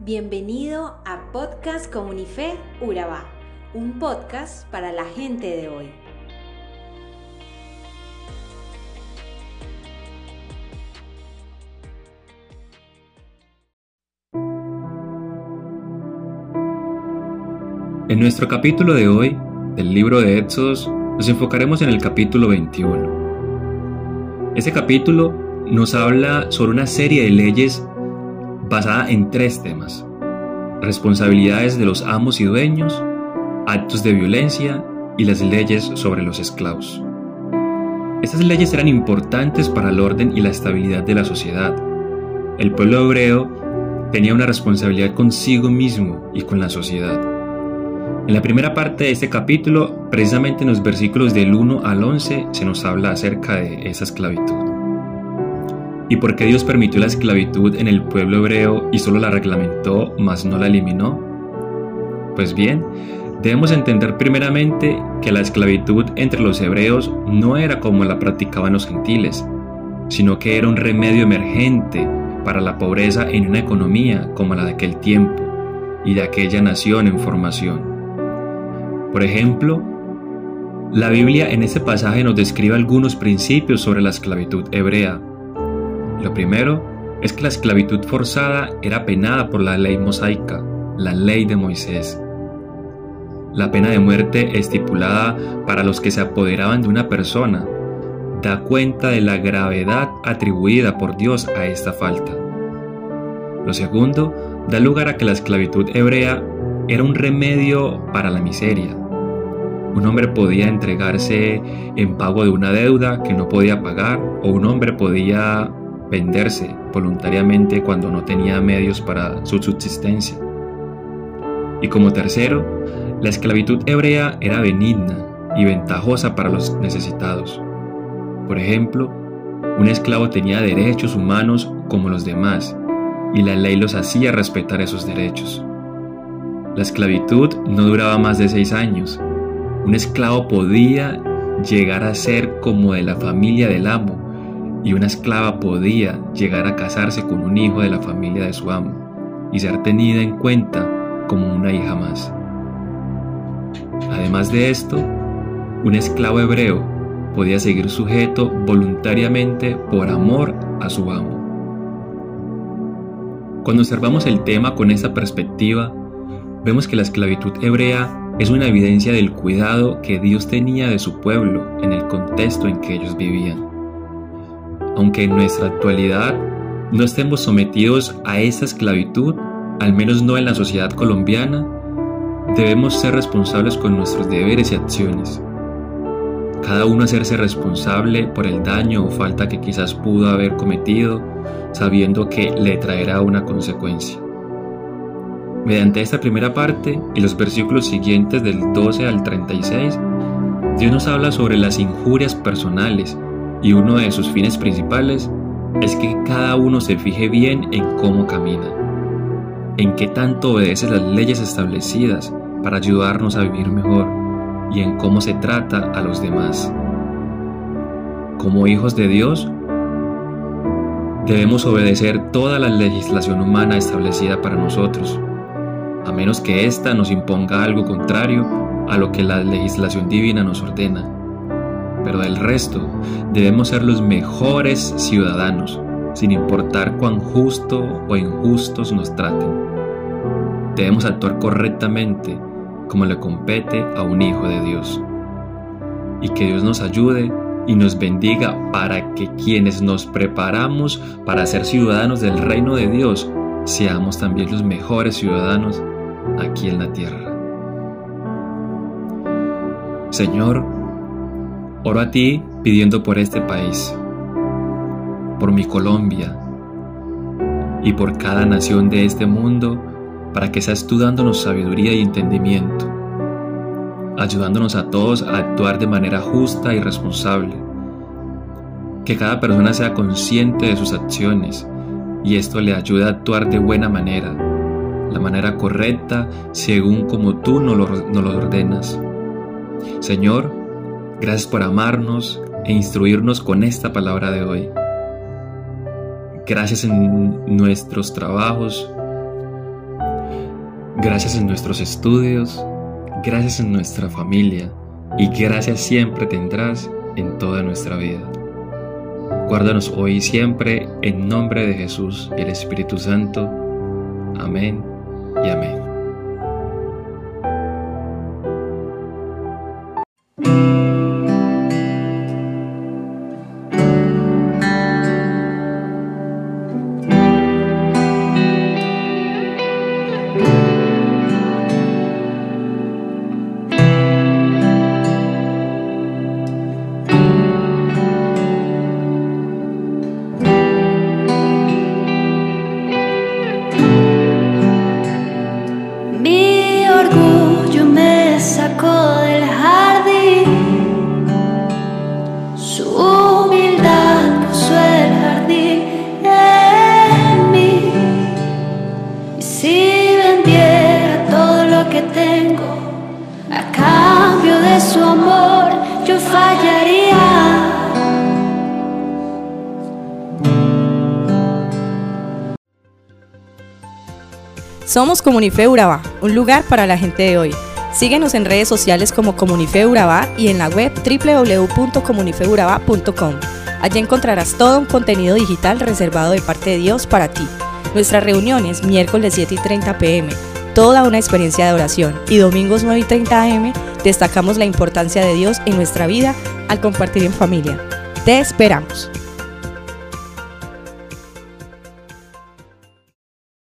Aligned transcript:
Bienvenido 0.00 0.94
a 1.04 1.32
Podcast 1.32 1.92
Comunife 1.92 2.54
Urabá, 2.80 3.24
un 3.74 3.98
podcast 3.98 4.64
para 4.70 4.92
la 4.92 5.04
gente 5.04 5.56
de 5.56 5.68
hoy. 5.68 5.90
En 18.08 18.20
nuestro 18.20 18.46
capítulo 18.46 18.94
de 18.94 19.08
hoy, 19.08 19.36
del 19.74 19.92
libro 19.92 20.20
de 20.20 20.38
Éxodos, 20.38 20.88
nos 21.16 21.28
enfocaremos 21.28 21.82
en 21.82 21.88
el 21.88 22.00
capítulo 22.00 22.46
21. 22.46 24.52
Ese 24.54 24.70
capítulo 24.70 25.32
nos 25.66 25.96
habla 25.96 26.52
sobre 26.52 26.70
una 26.70 26.86
serie 26.86 27.24
de 27.24 27.30
leyes 27.30 27.82
basada 28.68 29.10
en 29.10 29.30
tres 29.30 29.62
temas. 29.62 30.04
Responsabilidades 30.80 31.78
de 31.78 31.84
los 31.84 32.02
amos 32.02 32.40
y 32.40 32.44
dueños, 32.44 33.02
actos 33.66 34.02
de 34.02 34.12
violencia 34.12 34.84
y 35.16 35.24
las 35.24 35.40
leyes 35.40 35.90
sobre 35.94 36.22
los 36.22 36.38
esclavos. 36.38 37.02
Estas 38.22 38.44
leyes 38.44 38.72
eran 38.72 38.88
importantes 38.88 39.68
para 39.68 39.90
el 39.90 40.00
orden 40.00 40.36
y 40.36 40.40
la 40.40 40.50
estabilidad 40.50 41.02
de 41.02 41.14
la 41.14 41.24
sociedad. 41.24 41.74
El 42.58 42.72
pueblo 42.72 43.04
hebreo 43.04 44.08
tenía 44.12 44.34
una 44.34 44.46
responsabilidad 44.46 45.14
consigo 45.14 45.70
mismo 45.70 46.30
y 46.34 46.42
con 46.42 46.58
la 46.58 46.68
sociedad. 46.68 47.20
En 48.26 48.34
la 48.34 48.42
primera 48.42 48.74
parte 48.74 49.04
de 49.04 49.12
este 49.12 49.28
capítulo, 49.28 50.10
precisamente 50.10 50.64
en 50.64 50.70
los 50.70 50.82
versículos 50.82 51.32
del 51.32 51.54
1 51.54 51.82
al 51.84 52.04
11, 52.04 52.48
se 52.52 52.64
nos 52.64 52.84
habla 52.84 53.12
acerca 53.12 53.56
de 53.56 53.88
esa 53.88 54.04
esclavitud. 54.04 54.67
¿Y 56.08 56.16
por 56.16 56.36
qué 56.36 56.46
Dios 56.46 56.64
permitió 56.64 57.00
la 57.00 57.06
esclavitud 57.06 57.74
en 57.74 57.86
el 57.86 58.02
pueblo 58.02 58.38
hebreo 58.38 58.88
y 58.92 58.98
solo 58.98 59.18
la 59.18 59.30
reglamentó, 59.30 60.14
mas 60.18 60.44
no 60.44 60.56
la 60.58 60.66
eliminó? 60.66 61.20
Pues 62.34 62.54
bien, 62.54 62.84
debemos 63.42 63.72
entender 63.72 64.16
primeramente 64.16 65.02
que 65.20 65.32
la 65.32 65.40
esclavitud 65.40 66.06
entre 66.16 66.40
los 66.40 66.60
hebreos 66.60 67.12
no 67.26 67.56
era 67.56 67.80
como 67.80 68.04
la 68.04 68.18
practicaban 68.18 68.72
los 68.72 68.86
gentiles, 68.86 69.46
sino 70.08 70.38
que 70.38 70.56
era 70.56 70.68
un 70.68 70.76
remedio 70.76 71.24
emergente 71.24 72.08
para 72.44 72.60
la 72.62 72.78
pobreza 72.78 73.28
en 73.28 73.48
una 73.48 73.58
economía 73.58 74.30
como 74.34 74.54
la 74.54 74.64
de 74.64 74.72
aquel 74.72 74.96
tiempo 74.96 75.42
y 76.04 76.14
de 76.14 76.22
aquella 76.22 76.62
nación 76.62 77.06
en 77.06 77.18
formación. 77.18 77.82
Por 79.12 79.22
ejemplo, 79.22 79.82
la 80.92 81.10
Biblia 81.10 81.50
en 81.50 81.62
este 81.62 81.80
pasaje 81.80 82.24
nos 82.24 82.34
describe 82.34 82.74
algunos 82.74 83.14
principios 83.14 83.82
sobre 83.82 84.00
la 84.00 84.08
esclavitud 84.08 84.64
hebrea, 84.72 85.20
lo 86.22 86.34
primero 86.34 87.18
es 87.22 87.32
que 87.32 87.42
la 87.42 87.48
esclavitud 87.48 88.04
forzada 88.04 88.70
era 88.82 89.04
penada 89.04 89.50
por 89.50 89.60
la 89.60 89.76
ley 89.76 89.98
mosaica, 89.98 90.62
la 90.96 91.14
ley 91.14 91.44
de 91.44 91.56
Moisés. 91.56 92.20
La 93.54 93.70
pena 93.70 93.90
de 93.90 93.98
muerte 93.98 94.58
estipulada 94.58 95.36
para 95.66 95.82
los 95.82 96.00
que 96.00 96.10
se 96.10 96.20
apoderaban 96.20 96.82
de 96.82 96.88
una 96.88 97.08
persona 97.08 97.66
da 98.42 98.60
cuenta 98.60 99.08
de 99.08 99.20
la 99.20 99.36
gravedad 99.38 100.10
atribuida 100.24 100.96
por 100.96 101.16
Dios 101.16 101.48
a 101.48 101.66
esta 101.66 101.92
falta. 101.92 102.32
Lo 103.66 103.72
segundo 103.72 104.64
da 104.68 104.78
lugar 104.78 105.08
a 105.08 105.16
que 105.16 105.24
la 105.24 105.32
esclavitud 105.32 105.90
hebrea 105.94 106.42
era 106.88 107.02
un 107.02 107.14
remedio 107.14 108.06
para 108.12 108.30
la 108.30 108.40
miseria. 108.40 108.94
Un 108.94 110.06
hombre 110.06 110.28
podía 110.28 110.68
entregarse 110.68 111.60
en 111.96 112.16
pago 112.16 112.44
de 112.44 112.50
una 112.50 112.70
deuda 112.70 113.22
que 113.22 113.34
no 113.34 113.48
podía 113.48 113.82
pagar 113.82 114.20
o 114.42 114.50
un 114.50 114.64
hombre 114.66 114.92
podía 114.92 115.70
venderse 116.10 116.74
voluntariamente 116.92 117.82
cuando 117.82 118.10
no 118.10 118.24
tenía 118.24 118.60
medios 118.60 119.00
para 119.00 119.44
su 119.44 119.62
subsistencia. 119.62 120.38
Y 121.80 121.88
como 121.88 122.12
tercero, 122.12 122.64
la 123.20 123.28
esclavitud 123.28 123.82
hebrea 123.86 124.36
era 124.40 124.60
benigna 124.60 125.16
y 125.56 125.64
ventajosa 125.64 126.34
para 126.34 126.48
los 126.48 126.74
necesitados. 126.76 127.60
Por 128.46 128.58
ejemplo, 128.58 129.10
un 129.78 129.88
esclavo 129.88 130.30
tenía 130.30 130.60
derechos 130.60 131.14
humanos 131.14 131.72
como 131.88 132.08
los 132.08 132.24
demás, 132.24 132.76
y 133.34 133.42
la 133.42 133.56
ley 133.56 133.76
los 133.76 133.94
hacía 133.94 134.32
respetar 134.32 134.80
esos 134.80 135.06
derechos. 135.06 135.64
La 136.74 136.82
esclavitud 136.82 137.54
no 137.68 137.82
duraba 137.82 138.18
más 138.18 138.38
de 138.38 138.48
seis 138.48 138.72
años. 138.72 139.20
Un 139.84 139.94
esclavo 139.94 140.48
podía 140.48 141.20
llegar 141.68 142.04
a 142.04 142.14
ser 142.14 142.60
como 142.60 142.94
de 142.94 143.02
la 143.02 143.16
familia 143.16 143.68
del 143.68 143.86
amo, 143.86 144.17
y 144.84 144.92
una 144.92 145.06
esclava 145.06 145.60
podía 145.60 146.20
llegar 146.34 146.66
a 146.66 146.76
casarse 146.76 147.22
con 147.22 147.40
un 147.40 147.56
hijo 147.56 147.80
de 147.80 147.90
la 147.90 148.00
familia 148.00 148.44
de 148.44 148.52
su 148.52 148.70
amo 148.70 149.50
y 149.52 149.60
ser 149.60 149.82
tenida 149.82 150.20
en 150.20 150.36
cuenta 150.38 150.88
como 151.28 151.54
una 151.54 151.72
hija 151.72 151.94
más. 151.94 152.32
Además 154.10 154.52
de 154.52 154.70
esto, 154.70 154.96
un 155.84 155.94
esclavo 155.94 156.40
hebreo 156.40 156.82
podía 157.34 157.58
seguir 157.58 157.88
sujeto 157.90 158.50
voluntariamente 158.66 159.76
por 159.90 160.08
amor 160.08 160.54
a 160.80 160.88
su 160.88 161.10
amo. 161.10 161.36
Cuando 163.64 163.82
observamos 163.82 164.26
el 164.26 164.44
tema 164.44 164.74
con 164.74 164.90
esta 164.90 165.12
perspectiva, 165.12 165.92
vemos 166.64 166.88
que 166.88 166.96
la 166.96 167.02
esclavitud 167.02 167.52
hebrea 167.60 168.14
es 168.38 168.50
una 168.50 168.66
evidencia 168.66 169.12
del 169.12 169.32
cuidado 169.32 170.00
que 170.00 170.18
Dios 170.18 170.48
tenía 170.48 170.88
de 170.88 170.98
su 170.98 171.20
pueblo 171.20 171.78
en 171.82 171.92
el 171.92 172.06
contexto 172.06 172.68
en 172.68 172.80
que 172.80 172.94
ellos 172.94 173.16
vivían 173.16 173.77
aunque 174.96 175.24
en 175.24 175.36
nuestra 175.36 175.68
actualidad 175.68 176.34
no 176.92 177.04
estemos 177.04 177.40
sometidos 177.40 178.16
a 178.24 178.40
esa 178.40 178.64
esclavitud, 178.64 179.34
al 179.80 179.92
menos 179.92 180.22
no 180.22 180.36
en 180.36 180.44
la 180.44 180.54
sociedad 180.54 180.90
colombiana, 180.90 181.66
debemos 182.56 182.98
ser 182.98 183.14
responsables 183.14 183.76
con 183.76 183.96
nuestros 183.96 184.28
deberes 184.28 184.72
y 184.72 184.76
acciones. 184.76 185.40
Cada 186.62 186.86
uno 186.86 187.04
hacerse 187.04 187.36
responsable 187.36 188.26
por 188.26 188.46
el 188.46 188.62
daño 188.62 189.04
o 189.04 189.10
falta 189.10 189.48
que 189.48 189.60
quizás 189.60 189.94
pudo 189.94 190.28
haber 190.28 190.56
cometido, 190.56 191.22
sabiendo 191.72 192.28
que 192.28 192.50
le 192.50 192.76
traerá 192.78 193.20
una 193.20 193.44
consecuencia. 193.44 194.18
Mediante 195.64 196.00
esta 196.00 196.18
primera 196.18 196.54
parte 196.54 197.00
y 197.14 197.20
los 197.20 197.36
versículos 197.36 197.86
siguientes 197.86 198.42
del 198.42 198.72
12 198.72 199.06
al 199.06 199.22
36, 199.22 199.98
Dios 200.78 200.92
nos 200.92 201.06
habla 201.06 201.30
sobre 201.30 201.56
las 201.56 201.78
injurias 201.78 202.34
personales 202.34 203.16
y 203.62 203.72
uno 203.72 203.96
de 203.96 204.10
sus 204.10 204.28
fines 204.28 204.56
principales 204.56 205.30
es 205.80 205.96
que 205.96 206.16
cada 206.24 206.56
uno 206.56 206.80
se 206.80 206.96
fije 206.96 207.28
bien 207.28 207.68
en 207.72 207.96
cómo 207.96 208.26
camina, 208.26 208.72
en 209.76 209.94
qué 209.94 210.08
tanto 210.08 210.52
obedece 210.52 210.90
las 210.90 211.02
leyes 211.02 211.40
establecidas 211.40 212.32
para 212.62 212.78
ayudarnos 212.78 213.36
a 213.36 213.42
vivir 213.42 213.68
mejor 213.68 214.06
y 214.72 214.80
en 214.80 214.96
cómo 214.96 215.20
se 215.20 215.34
trata 215.34 215.92
a 215.92 216.02
los 216.02 216.22
demás. 216.22 216.72
Como 218.38 218.66
hijos 218.66 218.94
de 218.94 219.08
Dios, 219.08 219.50
debemos 221.26 221.66
obedecer 221.66 222.30
toda 222.30 222.58
la 222.58 222.68
legislación 222.68 223.40
humana 223.40 223.76
establecida 223.76 224.40
para 224.40 224.56
nosotros, 224.56 225.20
a 226.06 226.12
menos 226.12 226.40
que 226.40 226.66
ésta 226.66 226.94
nos 226.94 227.10
imponga 227.10 227.62
algo 227.62 227.84
contrario 227.84 228.46
a 228.88 228.96
lo 228.96 229.12
que 229.12 229.22
la 229.22 229.42
legislación 229.42 230.08
divina 230.08 230.42
nos 230.42 230.62
ordena 230.62 231.17
pero 232.04 232.18
del 232.18 232.36
resto 232.36 232.86
debemos 233.32 233.68
ser 233.68 233.82
los 233.82 234.00
mejores 234.00 234.94
ciudadanos, 234.96 235.80
sin 236.14 236.32
importar 236.32 236.96
cuán 236.96 237.18
justo 237.18 237.84
o 238.08 238.16
injustos 238.16 238.92
nos 238.92 239.14
traten. 239.14 239.68
Debemos 240.76 241.04
actuar 241.04 241.38
correctamente 241.38 242.38
como 242.88 243.04
le 243.04 243.18
compete 243.18 243.84
a 243.96 244.02
un 244.02 244.22
hijo 244.22 244.48
de 244.48 244.60
Dios. 244.62 245.00
Y 246.20 246.28
que 246.30 246.46
Dios 246.46 246.64
nos 246.64 246.80
ayude 246.80 247.30
y 247.66 247.74
nos 247.74 247.98
bendiga 247.98 248.56
para 248.72 249.14
que 249.14 249.28
quienes 249.34 249.82
nos 249.82 250.06
preparamos 250.06 250.96
para 251.24 251.46
ser 251.46 251.64
ciudadanos 251.64 252.20
del 252.20 252.38
reino 252.38 252.74
de 252.74 252.88
Dios, 252.88 253.30
seamos 253.64 254.18
también 254.18 254.50
los 254.50 254.64
mejores 254.64 255.16
ciudadanos 255.16 255.82
aquí 256.38 256.68
en 256.68 256.78
la 256.78 256.92
tierra. 256.92 257.28
Señor, 260.10 260.64
Oro 261.84 262.00
a 262.00 262.10
ti 262.10 262.42
pidiendo 262.64 263.04
por 263.04 263.18
este 263.18 263.40
país, 263.40 263.96
por 265.38 265.52
mi 265.52 265.64
Colombia 265.64 266.36
y 267.84 267.92
por 267.92 268.18
cada 268.18 268.44
nación 268.44 268.90
de 268.90 269.04
este 269.04 269.26
mundo 269.26 269.80
para 270.34 270.50
que 270.50 270.60
seas 270.60 270.88
tú 270.88 270.98
dándonos 270.98 271.40
sabiduría 271.42 271.92
y 271.92 272.00
entendimiento, 272.00 272.90
ayudándonos 274.18 274.74
a 274.74 274.90
todos 274.90 275.22
a 275.22 275.36
actuar 275.36 275.78
de 275.78 275.86
manera 275.86 276.20
justa 276.20 276.74
y 276.74 276.80
responsable. 276.80 277.54
Que 279.04 279.16
cada 279.16 279.38
persona 279.38 279.72
sea 279.72 279.94
consciente 279.94 280.66
de 280.66 280.76
sus 280.76 280.92
acciones 280.92 281.66
y 282.24 282.36
esto 282.36 282.60
le 282.60 282.74
ayude 282.74 283.04
a 283.04 283.08
actuar 283.08 283.48
de 283.48 283.60
buena 283.60 283.88
manera, 283.88 284.36
la 285.12 285.20
manera 285.20 285.56
correcta 285.56 286.28
según 286.50 287.06
como 287.06 287.36
tú 287.36 287.60
nos 287.60 287.76
nos 287.78 288.24
lo 288.24 288.36
ordenas. 288.36 289.00
Señor, 290.00 290.67
Gracias 291.20 291.46
por 291.46 291.62
amarnos 291.62 292.40
e 292.64 292.72
instruirnos 292.72 293.40
con 293.40 293.64
esta 293.64 293.92
palabra 293.92 294.30
de 294.30 294.42
hoy. 294.42 294.68
Gracias 296.46 296.84
en 296.84 297.56
nuestros 297.56 298.14
trabajos, 298.14 298.90
gracias 300.96 301.36
en 301.36 301.46
nuestros 301.46 301.80
estudios, 301.80 302.64
gracias 303.24 303.60
en 303.60 303.72
nuestra 303.72 304.08
familia 304.08 304.72
y 305.18 305.28
gracias 305.28 305.80
siempre 305.80 306.26
tendrás 306.26 306.88
en 307.16 307.36
toda 307.38 307.62
nuestra 307.62 307.96
vida. 307.96 308.20
Guárdanos 309.48 309.92
hoy 309.94 310.16
y 310.16 310.20
siempre 310.20 310.88
en 311.02 311.28
nombre 311.28 311.66
de 311.66 311.74
Jesús 311.74 312.30
y 312.38 312.42
el 312.42 312.48
Espíritu 312.48 312.96
Santo. 312.96 313.50
Amén 314.38 314.82
y 315.44 315.48
amén. 315.48 315.87
Somos 374.88 375.20
Comunife 375.20 375.68
Urabá, 375.68 376.00
un 376.22 376.34
lugar 376.34 376.64
para 376.64 376.86
la 376.86 376.96
gente 376.96 377.22
de 377.22 377.36
hoy. 377.36 377.54
Síguenos 377.92 378.32
en 378.34 378.46
redes 378.46 378.68
sociales 378.68 379.12
como 379.12 379.36
Comunife 379.36 379.86
Urabá 379.86 380.26
y 380.38 380.48
en 380.48 380.56
la 380.58 380.68
web 380.68 380.90
www.comunifeurabá.com. 380.94 383.34
Allí 383.82 383.98
encontrarás 383.98 384.54
todo 384.54 384.78
un 384.78 384.86
contenido 384.86 385.34
digital 385.34 385.78
reservado 385.78 386.32
de 386.32 386.40
parte 386.40 386.70
de 386.70 386.78
Dios 386.78 387.06
para 387.06 387.28
ti. 387.28 387.46
Nuestras 387.92 388.24
reuniones 388.24 388.82
miércoles 388.82 389.34
7 389.34 389.56
y 389.56 389.58
30 389.58 389.98
pm, 389.98 390.32
toda 390.74 391.04
una 391.04 391.18
experiencia 391.18 391.66
de 391.66 391.74
oración 391.74 392.18
y 392.28 392.38
domingos 392.38 392.82
9 392.82 393.00
y 393.00 393.04
30 393.04 393.42
am 393.42 393.74
destacamos 394.04 394.56
la 394.56 394.64
importancia 394.64 395.24
de 395.24 395.34
Dios 395.34 395.58
en 395.66 395.76
nuestra 395.76 396.06
vida 396.06 396.34
al 396.68 396.80
compartir 396.80 397.24
en 397.24 397.32
familia. 397.32 397.78
Te 398.24 398.40
esperamos. 398.40 399.10